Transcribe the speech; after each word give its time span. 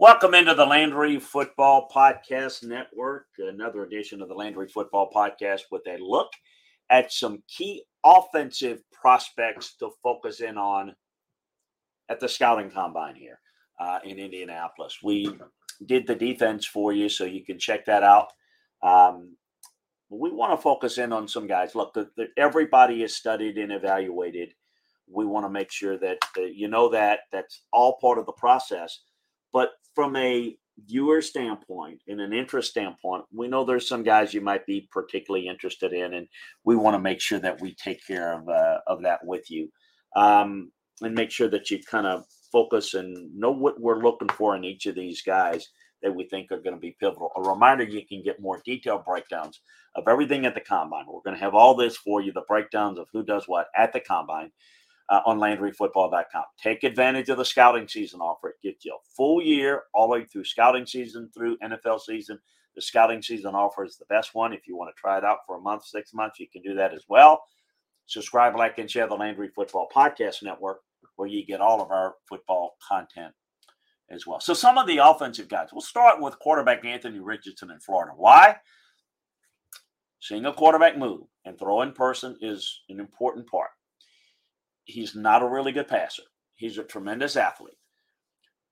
Welcome 0.00 0.34
into 0.34 0.54
the 0.54 0.66
Landry 0.66 1.20
Football 1.20 1.88
Podcast 1.88 2.64
Network, 2.64 3.26
another 3.38 3.84
edition 3.84 4.20
of 4.20 4.28
the 4.28 4.34
Landry 4.34 4.66
Football 4.66 5.08
Podcast 5.14 5.60
with 5.70 5.82
a 5.86 5.98
look 5.98 6.32
at 6.90 7.12
some 7.12 7.44
key 7.46 7.84
offensive 8.04 8.82
prospects 8.90 9.76
to 9.76 9.90
focus 10.02 10.40
in 10.40 10.58
on 10.58 10.96
at 12.08 12.18
the 12.18 12.28
scouting 12.28 12.72
combine 12.72 13.14
here 13.14 13.38
uh, 13.78 14.00
in 14.02 14.18
Indianapolis. 14.18 14.98
We 15.00 15.30
did 15.86 16.08
the 16.08 16.16
defense 16.16 16.66
for 16.66 16.92
you, 16.92 17.08
so 17.08 17.22
you 17.22 17.44
can 17.44 17.60
check 17.60 17.86
that 17.86 18.02
out. 18.02 18.32
Um, 18.82 19.36
we 20.10 20.32
want 20.32 20.58
to 20.58 20.62
focus 20.62 20.98
in 20.98 21.12
on 21.12 21.28
some 21.28 21.46
guys. 21.46 21.76
Look, 21.76 21.94
the, 21.94 22.10
the, 22.16 22.26
everybody 22.36 23.04
is 23.04 23.14
studied 23.14 23.58
and 23.58 23.70
evaluated. 23.70 24.54
We 25.08 25.24
want 25.24 25.46
to 25.46 25.50
make 25.50 25.70
sure 25.70 25.96
that 25.98 26.18
uh, 26.36 26.42
you 26.42 26.66
know 26.66 26.88
that 26.88 27.20
that's 27.30 27.62
all 27.72 27.96
part 28.00 28.18
of 28.18 28.26
the 28.26 28.32
process. 28.32 28.98
But 29.54 29.70
from 29.94 30.16
a 30.16 30.56
viewer 30.86 31.22
standpoint 31.22 32.00
and 32.08 32.20
an 32.20 32.32
interest 32.32 32.72
standpoint, 32.72 33.24
we 33.32 33.46
know 33.46 33.64
there's 33.64 33.88
some 33.88 34.02
guys 34.02 34.34
you 34.34 34.40
might 34.40 34.66
be 34.66 34.88
particularly 34.90 35.46
interested 35.46 35.92
in, 35.92 36.14
and 36.14 36.26
we 36.64 36.74
want 36.74 36.94
to 36.96 36.98
make 36.98 37.20
sure 37.20 37.38
that 37.38 37.60
we 37.60 37.74
take 37.76 38.04
care 38.04 38.34
of 38.34 38.48
uh, 38.48 38.80
of 38.88 39.02
that 39.04 39.24
with 39.24 39.48
you, 39.50 39.70
um, 40.16 40.72
and 41.00 41.14
make 41.14 41.30
sure 41.30 41.48
that 41.48 41.70
you 41.70 41.78
kind 41.84 42.06
of 42.06 42.24
focus 42.50 42.94
and 42.94 43.32
know 43.34 43.52
what 43.52 43.80
we're 43.80 44.02
looking 44.02 44.28
for 44.30 44.56
in 44.56 44.64
each 44.64 44.86
of 44.86 44.96
these 44.96 45.22
guys 45.22 45.68
that 46.02 46.14
we 46.14 46.24
think 46.24 46.50
are 46.50 46.60
going 46.60 46.74
to 46.74 46.80
be 46.80 46.96
pivotal. 46.98 47.30
A 47.36 47.42
reminder: 47.42 47.84
you 47.84 48.04
can 48.04 48.22
get 48.24 48.42
more 48.42 48.60
detailed 48.66 49.04
breakdowns 49.04 49.60
of 49.94 50.08
everything 50.08 50.46
at 50.46 50.56
the 50.56 50.60
combine. 50.60 51.06
We're 51.06 51.22
going 51.24 51.36
to 51.36 51.44
have 51.44 51.54
all 51.54 51.76
this 51.76 51.96
for 51.96 52.20
you: 52.20 52.32
the 52.32 52.42
breakdowns 52.48 52.98
of 52.98 53.06
who 53.12 53.22
does 53.22 53.44
what 53.46 53.68
at 53.76 53.92
the 53.92 54.00
combine 54.00 54.50
uh, 55.08 55.20
on 55.26 55.38
LandryFootball.com. 55.38 56.44
Take 56.62 56.84
advantage 56.84 57.28
of 57.28 57.38
the 57.38 57.44
scouting 57.44 57.88
season 57.88 58.20
offer. 58.20 58.50
It 58.50 58.62
gets 58.62 58.84
you 58.84 58.92
a 58.92 59.04
full 59.16 59.42
year 59.42 59.82
all 59.94 60.08
the 60.08 60.12
way 60.12 60.24
through 60.24 60.44
scouting 60.44 60.86
season 60.86 61.30
through 61.34 61.58
NFL 61.58 62.00
season. 62.00 62.38
The 62.74 62.82
scouting 62.82 63.22
season 63.22 63.54
offer 63.54 63.84
is 63.84 63.96
the 63.96 64.06
best 64.06 64.34
one. 64.34 64.52
If 64.52 64.66
you 64.66 64.76
want 64.76 64.94
to 64.94 65.00
try 65.00 65.18
it 65.18 65.24
out 65.24 65.38
for 65.46 65.56
a 65.56 65.60
month, 65.60 65.84
six 65.84 66.12
months, 66.12 66.40
you 66.40 66.48
can 66.48 66.62
do 66.62 66.74
that 66.74 66.92
as 66.92 67.04
well. 67.08 67.44
Subscribe, 68.06 68.56
like, 68.56 68.78
and 68.78 68.90
share 68.90 69.06
the 69.06 69.14
Landry 69.14 69.48
Football 69.48 69.88
Podcast 69.94 70.42
Network, 70.42 70.80
where 71.16 71.28
you 71.28 71.46
get 71.46 71.60
all 71.60 71.80
of 71.80 71.90
our 71.90 72.14
football 72.28 72.76
content 72.86 73.32
as 74.10 74.26
well. 74.26 74.40
So, 74.40 74.52
some 74.52 74.76
of 74.76 74.86
the 74.86 74.98
offensive 74.98 75.48
guys. 75.48 75.68
We'll 75.72 75.80
start 75.80 76.20
with 76.20 76.38
quarterback 76.38 76.84
Anthony 76.84 77.20
Richardson 77.20 77.70
in 77.70 77.80
Florida. 77.80 78.12
Why? 78.14 78.56
Seeing 80.20 80.44
a 80.46 80.52
quarterback 80.52 80.98
move 80.98 81.22
and 81.44 81.58
throw 81.58 81.82
in 81.82 81.92
person 81.92 82.36
is 82.40 82.82
an 82.88 82.98
important 82.98 83.46
part 83.46 83.70
he's 84.84 85.14
not 85.14 85.42
a 85.42 85.48
really 85.48 85.72
good 85.72 85.88
passer. 85.88 86.22
He's 86.56 86.78
a 86.78 86.84
tremendous 86.84 87.36
athlete, 87.36 87.78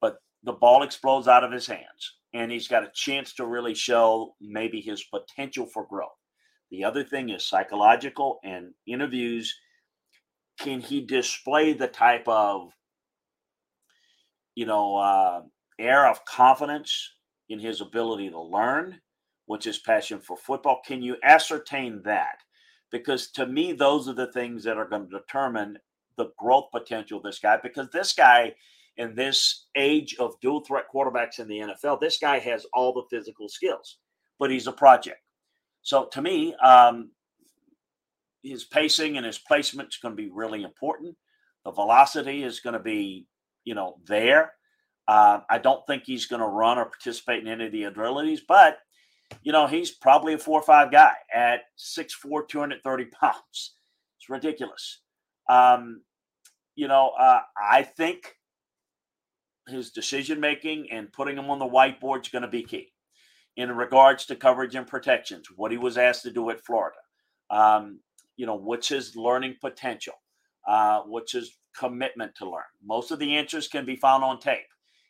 but 0.00 0.16
the 0.42 0.52
ball 0.52 0.82
explodes 0.82 1.28
out 1.28 1.44
of 1.44 1.52
his 1.52 1.66
hands, 1.66 2.16
and 2.32 2.50
he's 2.50 2.68
got 2.68 2.84
a 2.84 2.92
chance 2.94 3.32
to 3.34 3.46
really 3.46 3.74
show 3.74 4.34
maybe 4.40 4.80
his 4.80 5.02
potential 5.04 5.66
for 5.66 5.86
growth. 5.86 6.10
The 6.70 6.84
other 6.84 7.04
thing 7.04 7.30
is 7.30 7.44
psychological 7.44 8.38
and 8.44 8.72
interviews. 8.86 9.54
Can 10.58 10.80
he 10.80 11.04
display 11.04 11.72
the 11.72 11.88
type 11.88 12.26
of, 12.26 12.70
you 14.54 14.64
know, 14.64 14.96
uh, 14.96 15.42
air 15.78 16.06
of 16.08 16.24
confidence 16.24 17.12
in 17.48 17.58
his 17.58 17.80
ability 17.80 18.30
to 18.30 18.40
learn, 18.40 19.00
which 19.46 19.66
is 19.66 19.78
passion 19.78 20.20
for 20.20 20.36
football? 20.36 20.80
Can 20.86 21.02
you 21.02 21.16
ascertain 21.22 22.00
that? 22.04 22.36
Because 22.90 23.30
to 23.32 23.46
me, 23.46 23.72
those 23.72 24.08
are 24.08 24.14
the 24.14 24.32
things 24.32 24.64
that 24.64 24.76
are 24.76 24.88
going 24.88 25.10
to 25.10 25.18
determine 25.18 25.78
the 26.16 26.30
growth 26.38 26.66
potential 26.72 27.18
of 27.18 27.24
this 27.24 27.38
guy 27.38 27.58
because 27.62 27.88
this 27.90 28.12
guy 28.12 28.54
in 28.96 29.14
this 29.14 29.66
age 29.76 30.16
of 30.18 30.38
dual 30.40 30.60
threat 30.60 30.84
quarterbacks 30.94 31.38
in 31.38 31.48
the 31.48 31.58
NFL, 31.58 32.00
this 32.00 32.18
guy 32.18 32.38
has 32.38 32.66
all 32.74 32.92
the 32.92 33.04
physical 33.10 33.48
skills, 33.48 33.98
but 34.38 34.50
he's 34.50 34.66
a 34.66 34.72
project. 34.72 35.20
So 35.82 36.06
to 36.12 36.22
me, 36.22 36.54
um, 36.56 37.10
his 38.42 38.64
pacing 38.64 39.16
and 39.16 39.24
his 39.24 39.38
placement 39.38 39.88
is 39.88 39.98
going 39.98 40.16
to 40.16 40.22
be 40.22 40.30
really 40.30 40.62
important. 40.62 41.16
The 41.64 41.70
velocity 41.70 42.42
is 42.42 42.60
going 42.60 42.74
to 42.74 42.80
be, 42.80 43.26
you 43.64 43.74
know, 43.74 43.96
there. 44.06 44.52
Uh, 45.08 45.40
I 45.48 45.58
don't 45.58 45.84
think 45.86 46.04
he's 46.04 46.26
going 46.26 46.40
to 46.42 46.46
run 46.46 46.78
or 46.78 46.84
participate 46.84 47.42
in 47.42 47.48
any 47.48 47.66
of 47.66 47.72
the 47.72 47.84
abilities, 47.84 48.42
but 48.46 48.78
you 49.42 49.52
know, 49.52 49.66
he's 49.66 49.90
probably 49.90 50.34
a 50.34 50.38
four 50.38 50.60
or 50.60 50.62
five 50.62 50.92
guy 50.92 51.12
at 51.32 51.60
6'4, 51.78 52.46
230 52.48 53.04
pounds. 53.06 53.74
It's 54.18 54.28
ridiculous. 54.28 55.00
Um, 55.48 56.02
you 56.74 56.88
know, 56.88 57.12
uh, 57.18 57.40
I 57.60 57.82
think 57.82 58.34
his 59.68 59.90
decision 59.90 60.40
making 60.40 60.90
and 60.90 61.12
putting 61.12 61.36
him 61.36 61.50
on 61.50 61.58
the 61.58 61.68
whiteboard 61.68 62.22
is 62.22 62.28
going 62.28 62.42
to 62.42 62.48
be 62.48 62.62
key 62.62 62.92
in 63.56 63.70
regards 63.70 64.26
to 64.26 64.36
coverage 64.36 64.74
and 64.74 64.86
protections. 64.86 65.46
What 65.54 65.70
he 65.70 65.78
was 65.78 65.98
asked 65.98 66.22
to 66.22 66.30
do 66.30 66.50
at 66.50 66.64
Florida, 66.64 66.96
um, 67.50 68.00
you 68.36 68.46
know, 68.46 68.54
what's 68.54 68.88
his 68.88 69.14
learning 69.14 69.56
potential, 69.60 70.14
uh, 70.66 71.02
what's 71.02 71.32
his 71.32 71.56
commitment 71.76 72.34
to 72.36 72.48
learn. 72.48 72.62
Most 72.84 73.10
of 73.10 73.18
the 73.18 73.36
answers 73.36 73.68
can 73.68 73.84
be 73.84 73.96
found 73.96 74.24
on 74.24 74.38
tape. 74.38 74.60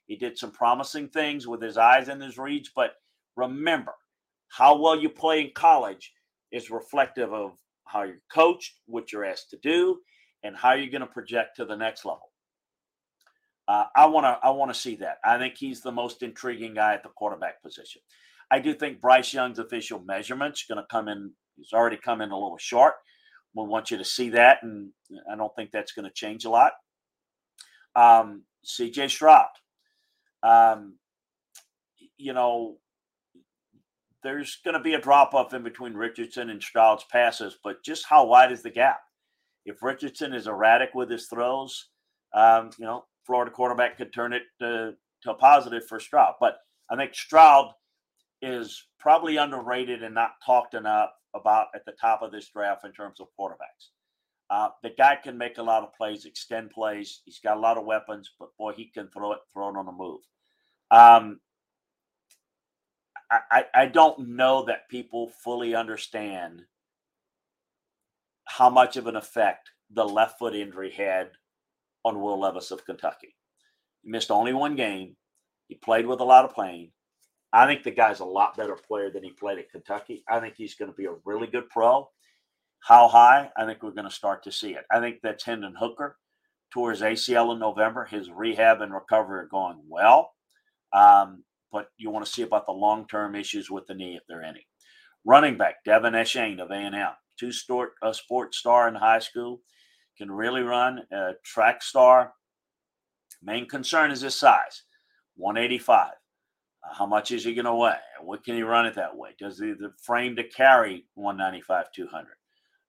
He 0.07 0.17
did 0.17 0.37
some 0.39 0.51
promising 0.51 1.09
things 1.09 1.47
with 1.47 1.63
his 1.63 1.79
eyes 1.79 2.09
and 2.09 2.23
his 2.23 2.39
reads, 2.39 2.71
but 2.75 2.93
remember, 3.37 3.95
how 4.49 4.77
well 4.77 4.99
you 4.99 5.09
play 5.09 5.41
in 5.41 5.51
college 5.55 6.13
is 6.51 6.71
reflective 6.71 7.33
of 7.33 7.53
how 7.87 8.03
you're 8.03 8.17
coached, 8.33 8.75
what 8.87 9.13
you're 9.13 9.25
asked 9.25 9.51
to 9.51 9.59
do, 9.63 9.99
and 10.43 10.57
how 10.57 10.71
are 10.71 10.77
you're 10.77 10.91
going 10.91 11.01
to 11.01 11.07
project 11.07 11.57
to 11.57 11.65
the 11.65 11.77
next 11.77 12.05
level. 12.05 12.31
Uh, 13.69 13.85
I 13.95 14.07
want 14.07 14.25
to 14.25 14.39
I 14.43 14.51
want 14.51 14.73
to 14.73 14.79
see 14.79 14.97
that. 14.97 15.19
I 15.25 15.39
think 15.39 15.55
he's 15.57 15.81
the 15.81 15.93
most 15.93 16.23
intriguing 16.23 16.75
guy 16.75 16.95
at 16.95 17.03
the 17.03 17.11
quarterback 17.11 17.63
position. 17.63 18.03
I 18.51 18.59
do 18.59 18.75
think 18.75 19.01
Bryce 19.01 19.33
Young's 19.33 19.59
official 19.59 20.01
measurements 20.01 20.65
going 20.69 20.79
to 20.79 20.87
come 20.91 21.09
in. 21.09 21.31
He's 21.57 21.73
already 21.73 21.97
come 21.97 22.21
in 22.21 22.31
a 22.31 22.39
little 22.39 22.59
short. 22.59 22.95
We 23.55 23.65
want 23.65 23.91
you 23.91 23.99
to 23.99 24.05
see 24.05 24.31
that, 24.31 24.59
and 24.63 24.91
I 25.31 25.37
don't 25.37 25.55
think 25.55 25.71
that's 25.71 25.93
going 25.93 26.07
to 26.07 26.15
change 26.15 26.45
a 26.45 26.51
lot. 26.51 26.73
Um, 27.95 28.45
C.J. 28.65 29.09
Stroud, 29.09 29.49
um, 30.43 30.97
you 32.17 32.33
know, 32.33 32.77
there's 34.23 34.59
going 34.65 34.75
to 34.77 34.83
be 34.83 34.95
a 34.95 35.01
drop 35.01 35.35
off 35.35 35.53
in 35.53 35.63
between 35.63 35.95
Richardson 35.95 36.51
and 36.51 36.63
Stroud's 36.63 37.05
passes, 37.11 37.59
but 37.63 37.85
just 37.85 38.07
how 38.09 38.27
wide 38.27 38.53
is 38.53 38.63
the 38.63 38.71
gap? 38.71 39.01
If 39.65 39.83
Richardson 39.83 40.33
is 40.33 40.47
erratic 40.47 40.91
with 40.95 41.11
his 41.11 41.27
throws, 41.27 41.89
um, 42.35 42.71
you 42.79 42.85
know, 42.85 43.05
Florida 43.27 43.51
quarterback 43.51 43.97
could 43.97 44.13
turn 44.13 44.33
it 44.33 44.43
to, 44.61 44.95
to 45.23 45.31
a 45.31 45.35
positive 45.35 45.87
for 45.87 46.01
Stroud. 46.01 46.35
But 46.41 46.57
I 46.91 46.97
think 46.97 47.15
Stroud 47.15 47.73
is 48.41 48.85
probably 48.99 49.37
underrated 49.37 50.03
and 50.03 50.15
not 50.15 50.33
talked 50.45 50.75
enough 50.75 51.11
about 51.35 51.69
at 51.75 51.85
the 51.85 51.93
top 52.01 52.23
of 52.23 52.33
this 52.33 52.49
draft 52.49 52.85
in 52.85 52.93
terms 52.93 53.21
of 53.21 53.29
quarterbacks. 53.39 53.91
Uh, 54.51 54.69
the 54.83 54.91
guy 54.91 55.17
can 55.17 55.39
make 55.39 55.59
a 55.59 55.63
lot 55.63 55.83
of 55.83 55.95
plays, 55.95 56.27
extend 56.27 56.71
plays. 56.71 57.21
He's 57.25 57.39
got 57.39 57.57
a 57.57 57.61
lot 57.61 57.79
of 57.79 57.87
weapons, 57.87 58.31
but 58.39 58.51
boy, 58.59 58.73
he 58.73 58.87
can 58.87 59.09
throw 59.09 59.33
it, 59.33 59.39
throw 59.55 59.71
it 59.71 59.77
on 59.77 59.87
the 59.87 59.93
move. 59.93 60.21
Um, 60.91 61.41
I, 63.51 63.65
I 63.75 63.87
don't 63.87 64.29
know 64.29 64.65
that 64.67 64.91
people 64.91 65.31
fully 65.43 65.75
understand 65.75 66.65
how 68.45 68.71
much 68.71 68.97
of 68.97 69.07
an 69.07 69.17
effect 69.17 69.71
the 69.91 70.05
left 70.05 70.39
foot 70.39 70.55
injury 70.55 70.91
had 70.91 71.31
on 72.05 72.21
Will 72.21 72.41
Levis 72.41 72.71
of 72.71 72.85
Kentucky. 72.85 73.35
He 74.03 74.11
missed 74.11 74.31
only 74.31 74.53
one 74.53 74.77
game. 74.77 75.17
He 75.69 75.77
played 75.77 76.07
with 76.07 76.21
a 76.21 76.25
lot 76.25 76.45
of 76.45 76.57
pain. 76.57 76.93
I 77.53 77.67
think 77.67 77.83
the 77.83 77.91
guy's 77.91 78.21
a 78.21 78.25
lot 78.25 78.57
better 78.57 78.77
player 78.77 79.11
than 79.11 79.23
he 79.23 79.31
played 79.31 79.59
at 79.59 79.71
Kentucky. 79.71 80.25
I 80.29 80.41
think 80.41 80.55
he's 80.57 80.75
going 80.75 80.91
to 80.91 80.97
be 80.97 81.05
a 81.05 81.15
really 81.25 81.47
good 81.47 81.69
pro. 81.69 82.09
How 82.81 83.09
high? 83.09 83.51
I 83.57 83.65
think 83.65 83.83
we're 83.83 83.91
going 83.91 84.09
to 84.09 84.15
start 84.15 84.43
to 84.45 84.53
see 84.53 84.73
it. 84.73 84.85
I 84.91 85.01
think 85.01 85.19
that's 85.23 85.45
Hendon 85.45 85.75
Hooker 85.79 86.17
tore 86.73 86.91
his 86.91 87.03
ACL 87.03 87.53
in 87.53 87.61
November. 87.61 88.07
His 88.07 88.31
rehab 88.31 88.81
and 88.81 88.93
recovery 88.93 89.41
are 89.41 89.49
going 89.49 89.79
well. 89.87 90.33
Um, 90.93 91.45
but 91.71 91.89
you 91.97 92.11
want 92.11 92.25
to 92.27 92.33
see 92.33 92.43
about 92.43 92.67
the 92.67 92.73
long 92.73 93.07
term 93.07 93.35
issues 93.35 93.71
with 93.71 93.87
the 93.87 93.95
knee 93.95 94.17
if 94.17 94.23
there 94.29 94.41
are 94.41 94.45
any. 94.45 94.67
Running 95.25 95.57
back 95.57 95.77
De'Von 95.87 96.13
Achane 96.13 96.61
of 96.61 96.71
A&M 96.71 96.95
two 97.39 97.53
sport 97.53 97.93
a 98.03 98.13
sports 98.15 98.59
star 98.59 98.89
in 98.89 98.95
high 98.95 99.19
school, 99.19 99.61
can 100.17 100.31
really 100.31 100.63
run 100.63 101.01
a 101.13 101.33
track 101.45 101.83
star. 101.83 102.33
Main 103.43 103.67
concern 103.67 104.11
is 104.11 104.21
his 104.21 104.35
size, 104.35 104.85
185. 105.37 106.09
Uh, 106.09 106.95
how 106.95 107.07
much 107.07 107.31
is 107.31 107.45
he 107.45 107.55
going 107.55 107.65
to 107.65 107.75
weigh? 107.75 107.97
What 108.21 108.45
can 108.45 108.55
he 108.55 108.63
run 108.63 108.87
it 108.87 108.95
that 108.95 109.17
way? 109.17 109.31
Does 109.39 109.59
he 109.59 109.73
the 109.73 109.93
frame 110.03 110.37
to 110.37 110.45
carry 110.45 111.07
195, 111.15 111.93
200? 111.93 112.27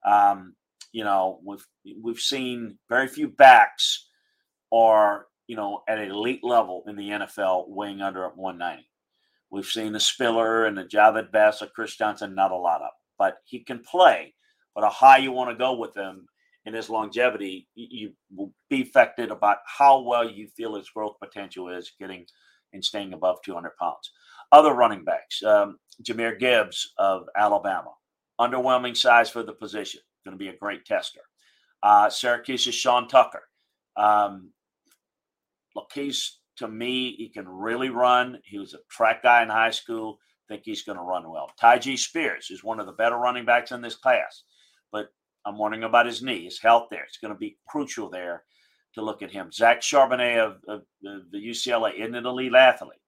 Um, 0.05 0.55
you 0.91 1.03
know, 1.03 1.39
we've 1.43 1.65
we've 2.01 2.19
seen 2.19 2.77
very 2.87 3.07
few 3.07 3.27
backs 3.27 4.07
are 4.71 5.27
you 5.47 5.55
know 5.55 5.81
at 5.87 5.99
an 5.99 6.11
elite 6.11 6.43
level 6.43 6.83
in 6.87 6.95
the 6.95 7.09
NFL 7.09 7.69
weighing 7.69 8.01
under 8.01 8.27
190. 8.29 8.87
We've 9.49 9.65
seen 9.65 9.93
the 9.93 9.99
Spiller 9.99 10.65
and 10.65 10.77
the 10.77 10.83
Jahvid 10.83 11.31
Best, 11.31 11.63
Chris 11.75 11.95
Johnson, 11.95 12.35
not 12.35 12.51
a 12.51 12.55
lot 12.55 12.81
of 12.81 12.89
but 13.17 13.37
he 13.45 13.59
can 13.59 13.79
play. 13.79 14.33
But 14.75 14.83
how 14.83 14.89
high 14.89 15.17
you 15.17 15.31
want 15.31 15.51
to 15.51 15.55
go 15.55 15.75
with 15.75 15.95
him 15.95 16.27
in 16.65 16.73
his 16.73 16.89
longevity, 16.89 17.67
you 17.75 18.13
will 18.33 18.53
be 18.69 18.81
affected 18.81 19.31
about 19.31 19.57
how 19.65 20.01
well 20.01 20.29
you 20.29 20.47
feel 20.55 20.75
his 20.75 20.89
growth 20.89 21.15
potential 21.21 21.69
is 21.69 21.91
getting, 21.99 22.25
and 22.71 22.83
staying 22.83 23.13
above 23.13 23.37
200 23.43 23.71
pounds. 23.79 24.11
Other 24.51 24.73
running 24.73 25.03
backs, 25.03 25.43
um, 25.43 25.77
Jahmyr 26.01 26.39
Gibbs 26.39 26.93
of 26.97 27.23
Alabama, 27.35 27.91
underwhelming 28.39 28.95
size 28.95 29.29
for 29.29 29.43
the 29.43 29.53
position, 29.53 30.01
going 30.25 30.37
to 30.37 30.43
be 30.43 30.49
a 30.49 30.57
great 30.57 30.85
tester. 30.85 31.21
Uh, 31.81 32.09
Syracuse's 32.09 32.73
Sean 32.73 33.07
Tucker. 33.07 33.43
Um, 33.97 34.51
look, 35.75 35.91
he's 35.93 36.39
to 36.57 36.67
me, 36.67 37.15
he 37.17 37.29
can 37.29 37.47
really 37.47 37.89
run. 37.89 38.39
He 38.45 38.59
was 38.59 38.73
a 38.73 38.79
track 38.89 39.23
guy 39.23 39.43
in 39.43 39.49
high 39.49 39.71
school. 39.71 40.19
Think 40.47 40.63
he's 40.65 40.83
going 40.83 40.97
to 40.97 41.03
run 41.03 41.29
well. 41.29 41.51
Tyjae 41.61 41.97
Spears 41.97 42.49
is 42.51 42.63
one 42.63 42.79
of 42.79 42.85
the 42.85 42.91
better 42.91 43.17
running 43.17 43.45
backs 43.45 43.71
in 43.71 43.81
this 43.81 43.95
class, 43.95 44.43
but 44.91 45.07
I'm 45.45 45.57
wondering 45.57 45.83
about 45.83 46.05
his 46.05 46.21
knee, 46.21 46.43
his 46.43 46.59
health 46.59 46.87
there. 46.91 47.03
It's 47.03 47.17
going 47.17 47.33
to 47.33 47.39
be 47.39 47.57
crucial 47.67 48.09
there 48.09 48.43
to 48.95 49.01
look 49.01 49.21
at 49.21 49.31
him. 49.31 49.51
Zach 49.51 49.81
Charbonnet 49.81 50.37
of, 50.37 50.57
of, 50.67 50.81
of 51.05 51.31
the 51.31 51.37
UCLA 51.37 51.99
isn't 51.99 52.15
an 52.15 52.25
elite 52.25 52.53
athlete. 52.53 52.99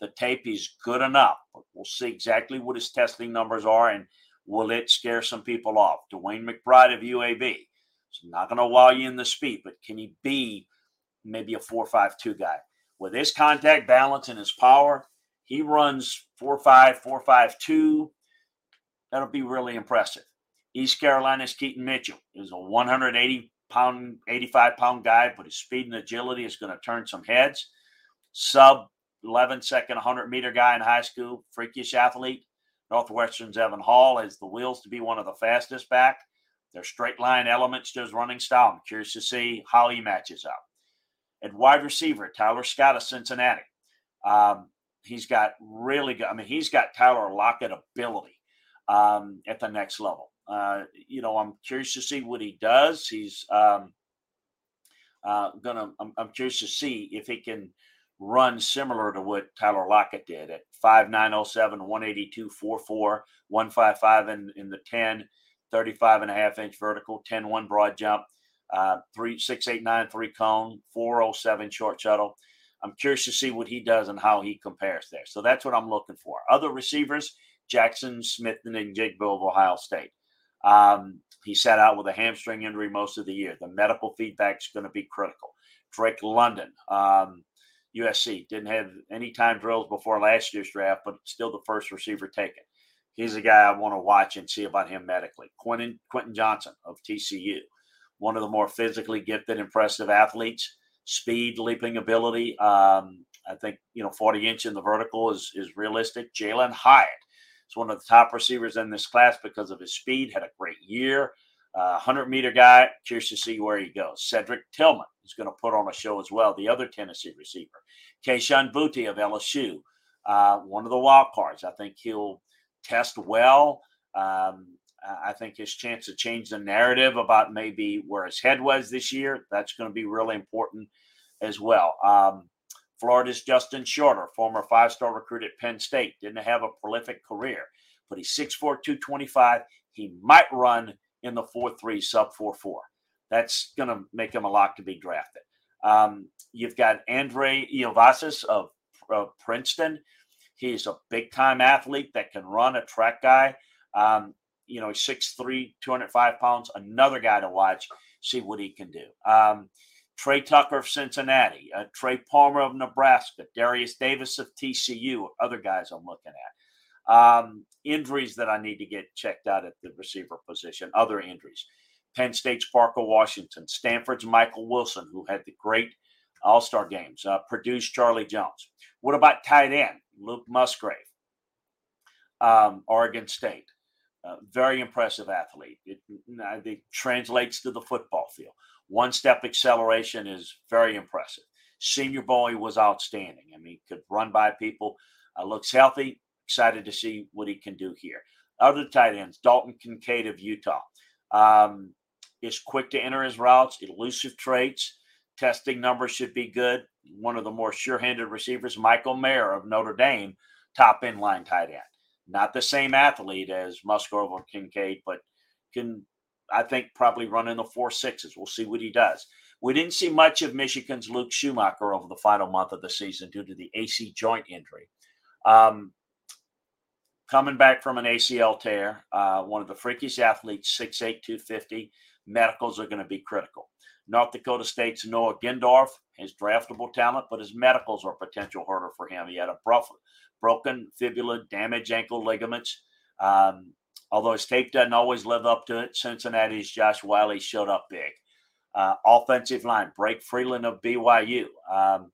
The 0.00 0.10
tape 0.16 0.46
is 0.46 0.74
good 0.84 1.00
enough. 1.00 1.36
We'll 1.74 1.84
see 1.84 2.08
exactly 2.08 2.58
what 2.58 2.76
his 2.76 2.90
testing 2.90 3.32
numbers 3.32 3.64
are 3.64 3.90
and 3.90 4.06
will 4.46 4.70
it 4.72 4.90
scare 4.90 5.22
some 5.22 5.42
people 5.42 5.78
off. 5.78 6.00
DeWayne 6.12 6.44
McBride 6.44 6.94
of 6.94 7.02
UAB. 7.02 7.56
Not 8.24 8.48
going 8.48 8.58
to 8.58 8.66
wow 8.66 8.90
you 8.90 9.08
in 9.08 9.16
the 9.16 9.24
speed, 9.24 9.62
but 9.64 9.82
can 9.84 9.96
he 9.96 10.12
be 10.22 10.66
maybe 11.24 11.54
a 11.54 11.60
four-five-two 11.60 12.34
guy? 12.34 12.56
With 12.98 13.14
his 13.14 13.32
contact 13.32 13.86
balance 13.88 14.28
and 14.28 14.38
his 14.38 14.52
power, 14.52 15.06
he 15.44 15.62
runs 15.62 16.26
four-five, 16.42 16.98
four-five-two. 16.98 18.10
That'll 19.12 19.28
be 19.28 19.42
really 19.42 19.76
impressive. 19.76 20.24
East 20.74 20.98
Carolina's 20.98 21.54
Keaton 21.54 21.84
Mitchell 21.84 22.18
is 22.34 22.50
a 22.50 22.58
180 22.58 23.50
pound, 23.70 24.16
85 24.28 24.76
pound 24.76 25.04
guy, 25.04 25.32
but 25.36 25.46
his 25.46 25.56
speed 25.56 25.86
and 25.86 25.94
agility 25.94 26.44
is 26.44 26.56
going 26.56 26.72
to 26.72 26.80
turn 26.84 27.06
some 27.06 27.22
heads. 27.22 27.68
Sub 28.32 28.86
11 29.22 29.62
second 29.62 29.96
100 29.96 30.28
meter 30.28 30.50
guy 30.50 30.74
in 30.74 30.80
high 30.80 31.02
school, 31.02 31.44
freakish 31.52 31.94
athlete. 31.94 32.44
Northwestern's 32.90 33.56
Evan 33.56 33.80
Hull 33.80 34.18
has 34.18 34.38
the 34.38 34.46
wheels 34.46 34.82
to 34.82 34.88
be 34.88 35.00
one 35.00 35.18
of 35.18 35.26
the 35.26 35.34
fastest 35.40 35.88
back. 35.88 36.18
Their 36.74 36.84
straight 36.84 37.20
line 37.20 37.46
elements 37.46 37.92
his 37.94 38.12
running 38.12 38.40
style. 38.40 38.72
I'm 38.74 38.80
curious 38.88 39.12
to 39.12 39.20
see 39.20 39.62
how 39.70 39.90
he 39.90 40.00
matches 40.00 40.44
up. 40.44 40.64
At 41.44 41.54
wide 41.54 41.84
receiver, 41.84 42.32
Tyler 42.36 42.64
Scott 42.64 42.96
of 42.96 43.02
Cincinnati. 43.02 43.62
Um, 44.26 44.68
he's 45.02 45.26
got 45.26 45.52
really 45.60 46.14
good, 46.14 46.26
I 46.26 46.34
mean, 46.34 46.46
he's 46.46 46.68
got 46.68 46.94
Tyler 46.96 47.32
Lockett 47.32 47.72
ability 47.72 48.38
um, 48.88 49.40
at 49.46 49.60
the 49.60 49.68
next 49.68 50.00
level. 50.00 50.30
Uh, 50.48 50.82
you 51.08 51.22
know, 51.22 51.36
I'm 51.38 51.54
curious 51.66 51.94
to 51.94 52.02
see 52.02 52.20
what 52.20 52.40
he 52.40 52.58
does. 52.60 53.06
He's 53.06 53.46
um, 53.50 53.92
uh, 55.24 55.50
gonna. 55.62 55.92
I'm, 56.00 56.12
I'm, 56.16 56.30
curious 56.30 56.58
to 56.60 56.66
see 56.66 57.08
if 57.12 57.26
he 57.26 57.38
can 57.38 57.70
run 58.18 58.60
similar 58.60 59.12
to 59.12 59.20
what 59.20 59.54
Tyler 59.58 59.86
Lockett 59.88 60.26
did 60.26 60.50
at 60.50 60.62
5907, 60.80 61.86
182, 61.86 62.50
44, 62.50 63.24
155 63.48 64.28
in, 64.28 64.52
in 64.56 64.68
the 64.68 64.78
10, 64.86 65.28
35 65.70 66.22
and 66.22 66.30
a 66.30 66.34
half 66.34 66.58
inch 66.58 66.76
vertical, 66.78 67.22
10 67.26 67.48
1 67.48 67.66
broad 67.66 67.96
jump, 67.96 68.24
uh, 68.72 68.98
3 69.14 69.38
6 69.38 69.68
8 69.68 69.82
9 69.82 70.08
3 70.08 70.32
cone, 70.32 70.80
407 70.92 71.70
short 71.70 72.00
shuttle. 72.00 72.36
I'm 72.84 72.94
curious 72.98 73.24
to 73.26 73.32
see 73.32 73.50
what 73.50 73.68
he 73.68 73.80
does 73.80 74.08
and 74.08 74.18
how 74.18 74.42
he 74.42 74.58
compares 74.62 75.06
there. 75.10 75.24
So 75.26 75.40
that's 75.40 75.64
what 75.64 75.74
I'm 75.74 75.88
looking 75.88 76.16
for. 76.16 76.38
Other 76.50 76.70
receivers, 76.70 77.36
Jaxon 77.72 78.24
Smith-Njigba 78.24 79.20
of 79.20 79.42
Ohio 79.42 79.76
State. 79.76 80.10
Um, 80.64 81.20
he 81.44 81.54
sat 81.54 81.78
out 81.78 81.96
with 81.96 82.06
a 82.06 82.12
hamstring 82.12 82.62
injury 82.62 82.88
most 82.88 83.18
of 83.18 83.26
the 83.26 83.32
year. 83.32 83.56
The 83.60 83.68
medical 83.68 84.14
feedback 84.16 84.58
is 84.58 84.70
going 84.72 84.84
to 84.84 84.90
be 84.90 85.08
critical. 85.10 85.54
Drake 85.92 86.22
London, 86.22 86.72
um, 86.88 87.44
USC, 87.96 88.48
didn't 88.48 88.66
have 88.66 88.90
any 89.10 89.32
time 89.32 89.58
drills 89.58 89.88
before 89.88 90.20
last 90.20 90.54
year's 90.54 90.70
draft, 90.70 91.02
but 91.04 91.16
still 91.24 91.52
the 91.52 91.58
first 91.66 91.90
receiver 91.90 92.28
taken. 92.28 92.62
He's 93.16 93.34
a 93.34 93.42
guy 93.42 93.62
I 93.64 93.76
want 93.76 93.94
to 93.94 93.98
watch 93.98 94.36
and 94.36 94.48
see 94.48 94.64
about 94.64 94.88
him 94.88 95.04
medically. 95.04 95.48
Quentin, 95.58 96.00
Quentin 96.10 96.34
Johnston 96.34 96.72
of 96.84 96.96
TCU, 97.08 97.58
one 98.18 98.36
of 98.36 98.42
the 98.42 98.48
more 98.48 98.68
physically 98.68 99.20
gifted, 99.20 99.58
impressive 99.58 100.08
athletes. 100.08 100.76
Speed, 101.04 101.58
leaping 101.58 101.96
ability. 101.96 102.58
Um, 102.58 103.24
I 103.48 103.54
think 103.60 103.76
you 103.94 104.02
know 104.02 104.10
40 104.10 104.48
inch 104.48 104.66
in 104.66 104.74
the 104.74 104.82
vertical 104.82 105.30
is 105.30 105.50
is 105.54 105.76
realistic. 105.76 106.32
Jalin 106.34 106.72
Hyatt 106.72 107.08
is 107.68 107.76
one 107.76 107.90
of 107.90 107.98
the 107.98 108.04
top 108.08 108.32
receivers 108.32 108.76
in 108.76 108.90
this 108.90 109.06
class 109.06 109.36
because 109.42 109.70
of 109.70 109.80
his 109.80 109.94
speed. 109.94 110.32
Had 110.32 110.42
a 110.44 110.50
great 110.58 110.76
year. 110.80 111.32
Uh, 111.74 111.92
100 111.92 112.28
meter 112.28 112.52
guy. 112.52 112.88
Curious 113.06 113.30
to 113.30 113.36
see 113.36 113.58
where 113.58 113.78
he 113.78 113.88
goes. 113.88 114.28
Cedric 114.28 114.60
Tillman 114.72 115.06
is 115.24 115.34
going 115.34 115.48
to 115.48 115.56
put 115.60 115.74
on 115.74 115.88
a 115.88 115.92
show 115.92 116.20
as 116.20 116.30
well. 116.30 116.54
The 116.54 116.68
other 116.68 116.86
Tennessee 116.86 117.32
receiver. 117.36 117.70
Kayshon 118.26 118.72
Boutte 118.72 119.08
of 119.08 119.16
LSU. 119.16 119.78
Uh, 120.26 120.58
one 120.58 120.84
of 120.84 120.90
the 120.90 120.98
wild 120.98 121.28
cards. 121.34 121.64
I 121.64 121.72
think 121.72 121.94
he'll 121.96 122.42
test 122.84 123.16
well. 123.18 123.80
Um, 124.14 124.66
I 125.24 125.32
think 125.32 125.56
his 125.56 125.74
chance 125.74 126.06
to 126.06 126.14
change 126.14 126.50
the 126.50 126.58
narrative 126.58 127.16
about 127.16 127.52
maybe 127.52 128.02
where 128.06 128.26
his 128.26 128.40
head 128.40 128.60
was 128.60 128.90
this 128.90 129.12
year, 129.12 129.46
that's 129.50 129.74
going 129.74 129.90
to 129.90 129.94
be 129.94 130.04
really 130.04 130.34
important 130.34 130.88
as 131.40 131.60
well. 131.60 131.96
Um, 132.04 132.48
Florida's 133.00 133.42
Justin 133.42 133.84
Shorter, 133.84 134.28
former 134.36 134.64
five 134.70 134.92
star 134.92 135.12
recruit 135.12 135.42
at 135.42 135.58
Penn 135.60 135.80
State, 135.80 136.14
didn't 136.22 136.44
have 136.44 136.62
a 136.62 136.68
prolific 136.80 137.26
career, 137.26 137.64
but 138.08 138.16
he's 138.16 138.30
6'4, 138.30 138.60
225. 138.60 139.62
He 139.92 140.12
might 140.22 140.46
run 140.52 140.94
in 141.24 141.34
the 141.34 141.42
4 141.42 141.76
3 141.80 142.00
sub 142.00 142.32
4 142.34 142.54
4. 142.54 142.80
That's 143.30 143.72
going 143.76 143.88
to 143.88 144.04
make 144.12 144.32
him 144.32 144.44
a 144.44 144.50
lock 144.50 144.76
to 144.76 144.82
be 144.82 145.00
drafted. 145.00 145.42
Um, 145.82 146.28
you've 146.52 146.76
got 146.76 147.00
Andrei 147.08 147.66
Iosivas 147.74 148.44
of, 148.44 148.70
of 149.10 149.30
Princeton. 149.40 149.98
He's 150.54 150.86
a 150.86 150.96
big 151.10 151.32
time 151.32 151.60
athlete 151.60 152.12
that 152.14 152.30
can 152.30 152.44
run, 152.44 152.76
a 152.76 152.84
track 152.84 153.20
guy. 153.22 153.56
Um, 153.94 154.34
you 154.66 154.80
know, 154.80 154.88
he's 154.88 154.98
6'3, 154.98 155.74
205 155.82 156.40
pounds. 156.40 156.70
Another 156.74 157.20
guy 157.20 157.40
to 157.40 157.48
watch, 157.48 157.88
see 158.20 158.40
what 158.40 158.60
he 158.60 158.70
can 158.70 158.90
do. 158.90 159.04
Um, 159.30 159.68
Tre 160.16 160.40
Tucker 160.40 160.78
of 160.78 160.88
Cincinnati, 160.88 161.70
uh, 161.76 161.84
Trey 161.94 162.18
Palmer 162.30 162.60
of 162.60 162.76
Nebraska, 162.76 163.44
Derius 163.56 163.96
Davis 163.96 164.38
of 164.38 164.48
TCU, 164.54 165.26
other 165.40 165.58
guys 165.58 165.90
I'm 165.90 166.04
looking 166.04 166.32
at. 166.32 167.12
Um, 167.12 167.64
injuries 167.84 168.36
that 168.36 168.48
I 168.48 168.62
need 168.62 168.76
to 168.76 168.86
get 168.86 169.14
checked 169.16 169.48
out 169.48 169.64
at 169.64 169.72
the 169.82 169.90
receiver 169.96 170.38
position, 170.48 170.90
other 170.94 171.20
injuries. 171.20 171.66
Penn 172.14 172.32
State's 172.32 172.68
Parker 172.70 173.02
Washington, 173.02 173.66
Stanford's 173.66 174.24
Michael 174.24 174.68
Wilson, 174.68 175.08
who 175.12 175.24
had 175.28 175.42
the 175.46 175.54
great 175.58 175.94
All 176.44 176.60
Star 176.60 176.86
games, 176.86 177.24
uh, 177.24 177.38
Purdue's 177.50 177.88
Charlie 177.88 178.26
Jones. 178.26 178.70
What 179.00 179.14
about 179.14 179.44
tight 179.44 179.72
end? 179.72 179.98
Luke 180.20 180.44
Musgrave, 180.46 180.96
um, 182.40 182.84
Oregon 182.86 183.26
State. 183.26 183.64
Very 184.52 184.80
impressive 184.80 185.28
athlete. 185.28 185.78
It, 185.84 185.98
it 186.08 186.80
translates 186.92 187.60
to 187.62 187.72
the 187.72 187.80
football 187.80 188.28
field. 188.36 188.54
One 188.88 189.12
step 189.12 189.40
acceleration 189.44 190.26
is 190.26 190.54
very 190.70 190.96
impressive. 190.96 191.44
Senior 191.80 192.22
Bowl 192.22 192.54
was 192.56 192.78
outstanding. 192.78 193.46
I 193.54 193.58
mean, 193.58 193.80
could 193.88 194.02
run 194.08 194.30
by 194.30 194.52
people. 194.52 194.96
Uh, 195.36 195.44
looks 195.44 195.72
healthy. 195.72 196.20
Excited 196.46 196.84
to 196.84 196.92
see 196.92 197.26
what 197.32 197.48
he 197.48 197.56
can 197.56 197.76
do 197.76 197.94
here. 197.98 198.22
Other 198.60 198.86
tight 198.86 199.16
ends, 199.16 199.38
Dalton 199.42 199.74
Kincaid 199.82 200.28
of 200.28 200.38
Utah, 200.38 200.82
um, 201.32 201.94
is 202.42 202.60
quick 202.60 202.90
to 202.90 203.00
enter 203.00 203.24
his 203.24 203.38
routes, 203.38 203.78
elusive 203.80 204.36
traits. 204.36 204.98
Testing 205.38 205.80
numbers 205.80 206.12
should 206.12 206.34
be 206.34 206.48
good. 206.48 206.84
One 207.18 207.36
of 207.36 207.44
the 207.44 207.50
more 207.50 207.72
sure-handed 207.72 208.26
receivers, 208.26 208.78
Michael 208.78 209.16
Mayer 209.16 209.52
of 209.52 209.66
Notre 209.66 209.96
Dame, 209.96 210.36
top 210.76 211.00
inline 211.02 211.44
tight 211.44 211.70
end. 211.70 211.91
Not 212.28 212.52
the 212.52 212.62
same 212.62 212.94
athlete 212.94 213.50
as 213.50 213.80
Musgrave 213.84 214.30
or 214.30 214.44
Kincaid, 214.44 215.02
but 215.04 215.18
can 215.74 216.04
I 216.52 216.62
think 216.62 216.88
probably 216.94 217.26
run 217.26 217.48
in 217.48 217.56
the 217.56 217.64
four 217.64 217.90
sixes. 217.90 218.34
We'll 218.36 218.46
see 218.46 218.66
what 218.66 218.80
he 218.80 218.90
does. 218.90 219.26
We 219.60 219.72
didn't 219.72 219.94
see 219.94 220.08
much 220.08 220.42
of 220.42 220.54
Michigan's 220.54 221.08
Luke 221.08 221.30
Schoonmaker 221.30 221.94
over 221.94 222.08
the 222.08 222.20
final 222.22 222.48
month 222.48 222.72
of 222.72 222.82
the 222.82 222.90
season 222.90 223.30
due 223.30 223.44
to 223.44 223.54
the 223.54 223.70
AC 223.74 224.12
joint 224.16 224.44
injury. 224.48 224.88
Um, 225.46 225.92
coming 227.30 227.56
back 227.56 227.82
from 227.82 227.96
an 227.98 228.04
ACL 228.04 228.58
tear, 228.58 229.04
uh, 229.12 229.42
one 229.42 229.62
of 229.62 229.68
the 229.68 229.74
freakiest 229.74 230.18
athletes, 230.18 230.76
6'8, 230.78 231.22
250. 231.22 231.92
Medicals 232.26 232.78
are 232.78 232.86
going 232.86 233.02
to 233.02 233.08
be 233.08 233.22
critical. 233.26 233.68
North 234.08 234.32
Dakota 234.32 234.64
State's 234.64 235.06
Noah 235.06 235.38
Gindorff 235.42 235.88
has 236.18 236.34
draftable 236.34 236.92
talent, 236.92 237.26
but 237.30 237.38
his 237.38 237.54
medicals 237.54 238.04
are 238.04 238.12
a 238.12 238.26
potential 238.26 238.64
hurdle 238.68 238.90
for 238.96 239.08
him. 239.08 239.28
He 239.28 239.36
had 239.36 239.48
a 239.48 239.58
broken 240.42 240.88
fibula, 240.98 241.44
damaged 241.50 241.92
ankle 241.92 242.22
ligaments. 242.22 242.82
Um, 243.18 243.72
Although 244.12 244.32
his 244.32 244.44
tape 244.44 244.72
doesn't 244.72 244.92
always 244.92 245.24
live 245.24 245.46
up 245.46 245.66
to 245.66 245.78
it, 245.78 245.96
Cincinnati's 245.96 246.70
Josh 246.70 247.02
Whyle 247.02 247.36
showed 247.38 247.70
up 247.70 247.86
big. 247.88 248.12
Uh, 248.74 248.94
offensive 249.06 249.64
line, 249.64 249.90
Blake 249.96 250.22
Freeland 250.22 250.66
of 250.66 250.82
BYU 250.82 251.46
um, 251.72 252.12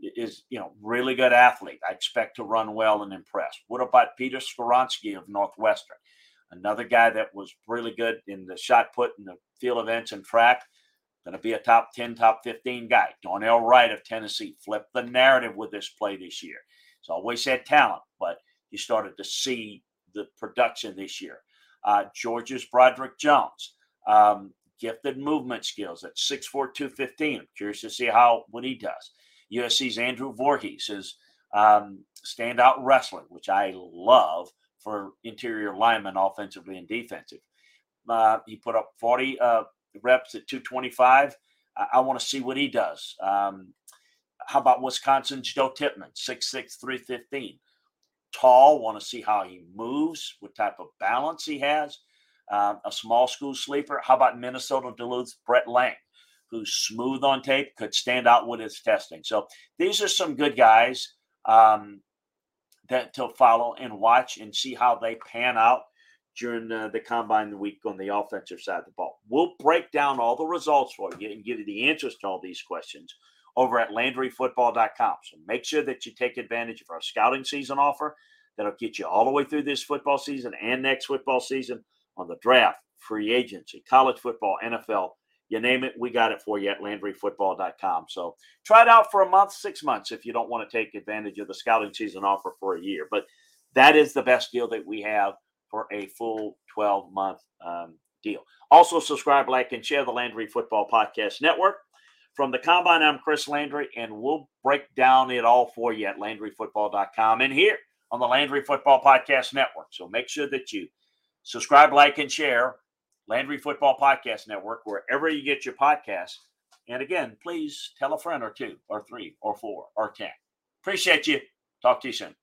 is 0.00 0.42
you 0.50 0.58
know 0.58 0.72
really 0.82 1.14
good 1.14 1.32
athlete. 1.32 1.78
I 1.88 1.92
expect 1.92 2.36
to 2.36 2.44
run 2.44 2.74
well 2.74 3.04
and 3.04 3.12
impress. 3.12 3.56
What 3.68 3.80
about 3.80 4.16
Peter 4.18 4.38
Skoronski 4.38 5.16
of 5.16 5.28
Northwestern? 5.28 5.96
Another 6.50 6.84
guy 6.84 7.10
that 7.10 7.32
was 7.32 7.54
really 7.68 7.92
good 7.92 8.16
in 8.26 8.44
the 8.44 8.56
shot 8.56 8.92
put 8.92 9.12
in 9.18 9.24
the 9.24 9.36
field 9.60 9.78
events 9.78 10.10
and 10.10 10.24
track. 10.24 10.64
going 11.24 11.36
to 11.36 11.38
be 11.42 11.52
a 11.52 11.58
top 11.58 11.90
10, 11.94 12.16
top 12.16 12.40
15 12.42 12.88
guy. 12.88 13.10
Darnell 13.22 13.60
Wright 13.60 13.92
of 13.92 14.02
Tennessee 14.02 14.56
flipped 14.64 14.92
the 14.92 15.02
narrative 15.02 15.54
with 15.54 15.70
this 15.70 15.90
play 15.90 16.16
this 16.16 16.42
year. 16.42 16.58
He's 17.00 17.08
always 17.08 17.44
had 17.44 17.66
talent, 17.66 18.02
but 18.18 18.38
you 18.70 18.78
started 18.78 19.16
to 19.16 19.24
see 19.24 19.82
the 20.14 20.26
production 20.38 20.96
this 20.96 21.20
year. 21.20 21.38
Uh, 21.84 22.04
Georgia's 22.14 22.64
Broderick 22.64 23.18
Jones, 23.18 23.74
um, 24.06 24.52
gifted 24.80 25.18
movement 25.18 25.64
skills 25.64 26.04
at 26.04 26.16
6'4, 26.16 26.72
215. 26.74 27.40
I'm 27.40 27.48
curious 27.56 27.80
to 27.82 27.90
see 27.90 28.06
how 28.06 28.44
what 28.50 28.64
he 28.64 28.74
does. 28.74 29.12
USC's 29.52 29.98
Andrew 29.98 30.32
Voorhees 30.34 30.88
is 30.90 31.16
um, 31.54 32.00
standout 32.24 32.76
wrestling, 32.80 33.24
which 33.28 33.48
I 33.48 33.72
love 33.74 34.48
for 34.78 35.12
interior 35.24 35.76
linemen, 35.76 36.16
offensively 36.16 36.78
and 36.78 36.86
defensive. 36.86 37.40
Uh, 38.08 38.38
he 38.46 38.56
put 38.56 38.76
up 38.76 38.90
40 38.98 39.38
uh, 39.40 39.62
reps 40.02 40.34
at 40.34 40.46
225. 40.46 41.36
I, 41.76 41.86
I 41.94 42.00
want 42.00 42.18
to 42.18 42.26
see 42.26 42.40
what 42.40 42.56
he 42.56 42.68
does. 42.68 43.14
Um, 43.22 43.68
how 44.48 44.60
about 44.60 44.80
Wisconsin's 44.80 45.52
Joe 45.52 45.70
Tippmann, 45.76 46.08
6'6, 46.14 46.80
315? 46.80 47.58
Tall, 48.34 48.80
want 48.80 48.98
to 48.98 49.04
see 49.04 49.20
how 49.20 49.44
he 49.44 49.62
moves, 49.74 50.36
what 50.40 50.54
type 50.54 50.76
of 50.78 50.86
balance 50.98 51.44
he 51.44 51.58
has. 51.58 51.98
Um, 52.50 52.80
a 52.86 52.90
small 52.90 53.28
school 53.28 53.54
sleeper. 53.54 54.00
How 54.02 54.16
about 54.16 54.40
Minnesota 54.40 54.92
Duluth 54.96 55.34
Brett 55.46 55.68
Lang, 55.68 55.96
who's 56.50 56.72
smooth 56.72 57.22
on 57.24 57.42
tape, 57.42 57.76
could 57.76 57.94
stand 57.94 58.26
out 58.26 58.48
with 58.48 58.60
his 58.60 58.80
testing. 58.80 59.20
So 59.22 59.48
these 59.78 60.00
are 60.00 60.08
some 60.08 60.34
good 60.34 60.56
guys 60.56 61.12
um, 61.44 62.00
that 62.88 63.12
to 63.14 63.28
follow 63.36 63.74
and 63.78 64.00
watch 64.00 64.38
and 64.38 64.56
see 64.56 64.72
how 64.72 64.94
they 64.94 65.16
pan 65.16 65.58
out 65.58 65.82
during 66.38 66.68
the 66.68 67.02
combine 67.06 67.58
week 67.58 67.80
on 67.84 67.98
the 67.98 68.14
offensive 68.14 68.62
side 68.62 68.78
of 68.78 68.86
the 68.86 68.92
ball. 68.96 69.18
We'll 69.28 69.56
break 69.60 69.90
down 69.90 70.20
all 70.20 70.36
the 70.36 70.46
results 70.46 70.94
for 70.94 71.10
you 71.18 71.30
and 71.32 71.44
give 71.44 71.58
you 71.58 71.66
the 71.66 71.90
answers 71.90 72.16
to 72.22 72.26
all 72.28 72.40
these 72.42 72.62
questions 72.62 73.14
over 73.58 73.80
at 73.80 73.90
LandryFootball.com. 73.90 75.16
So 75.24 75.36
make 75.48 75.64
sure 75.64 75.82
that 75.82 76.06
you 76.06 76.12
take 76.12 76.36
advantage 76.36 76.80
of 76.80 76.86
our 76.90 77.00
scouting 77.00 77.42
season 77.42 77.76
offer 77.76 78.14
that'll 78.56 78.72
get 78.78 79.00
you 79.00 79.06
all 79.06 79.24
the 79.24 79.32
way 79.32 79.42
through 79.42 79.64
this 79.64 79.82
football 79.82 80.16
season 80.16 80.52
and 80.62 80.80
next 80.80 81.06
football 81.06 81.40
season 81.40 81.84
on 82.16 82.28
the 82.28 82.36
draft, 82.40 82.78
free 82.98 83.34
agency, 83.34 83.82
college 83.90 84.20
football, 84.20 84.58
NFL, 84.64 85.08
you 85.48 85.58
name 85.58 85.82
it, 85.82 85.94
we 85.98 86.10
got 86.10 86.30
it 86.30 86.40
for 86.40 86.60
you 86.60 86.68
at 86.68 86.80
LandryFootball.com. 86.80 88.04
So 88.08 88.36
try 88.64 88.82
it 88.82 88.88
out 88.88 89.10
for 89.10 89.22
a 89.22 89.28
month, 89.28 89.52
six 89.52 89.82
months 89.82 90.12
if 90.12 90.24
you 90.24 90.32
don't 90.32 90.48
want 90.48 90.70
to 90.70 90.76
take 90.76 90.94
advantage 90.94 91.38
of 91.40 91.48
the 91.48 91.54
scouting 91.54 91.92
season 91.92 92.22
offer 92.22 92.52
for 92.60 92.76
a 92.76 92.80
year. 92.80 93.08
But 93.10 93.24
that 93.74 93.96
is 93.96 94.12
the 94.12 94.22
best 94.22 94.52
deal 94.52 94.68
that 94.68 94.86
we 94.86 95.02
have 95.02 95.34
for 95.68 95.88
a 95.92 96.06
full 96.16 96.58
12 96.74 97.12
month 97.12 97.40
um, 97.66 97.96
deal. 98.22 98.42
Also, 98.70 99.00
subscribe, 99.00 99.48
like, 99.48 99.72
and 99.72 99.84
share 99.84 100.04
the 100.04 100.12
Landry 100.12 100.46
Football 100.46 100.86
Podcast 100.92 101.42
Network. 101.42 101.78
From 102.38 102.52
the 102.52 102.58
Combine, 102.60 103.02
I'm 103.02 103.18
Chris 103.18 103.48
Landry, 103.48 103.88
and 103.96 104.12
we'll 104.12 104.48
break 104.62 104.94
down 104.94 105.32
it 105.32 105.44
all 105.44 105.72
for 105.74 105.92
you 105.92 106.06
at 106.06 106.20
LandryFootball.com 106.20 107.40
and 107.40 107.52
here 107.52 107.76
on 108.12 108.20
the 108.20 108.28
Landry 108.28 108.62
Football 108.62 109.02
Podcast 109.02 109.52
Network. 109.52 109.88
So 109.90 110.08
make 110.08 110.28
sure 110.28 110.48
that 110.50 110.72
you 110.72 110.86
subscribe, 111.42 111.92
like, 111.92 112.18
and 112.18 112.30
share 112.30 112.76
Landry 113.26 113.58
Football 113.58 113.96
Podcast 114.00 114.46
Network 114.46 114.82
wherever 114.84 115.28
you 115.28 115.42
get 115.42 115.64
your 115.64 115.74
podcasts. 115.74 116.36
And 116.88 117.02
again, 117.02 117.36
please 117.42 117.90
tell 117.98 118.12
a 118.12 118.18
friend 118.20 118.44
or 118.44 118.50
two, 118.50 118.76
or 118.88 119.04
three, 119.08 119.34
or 119.40 119.56
four, 119.56 119.86
or 119.96 120.12
10. 120.12 120.28
Appreciate 120.80 121.26
you. 121.26 121.40
Talk 121.82 122.00
to 122.02 122.06
you 122.06 122.12
soon. 122.12 122.36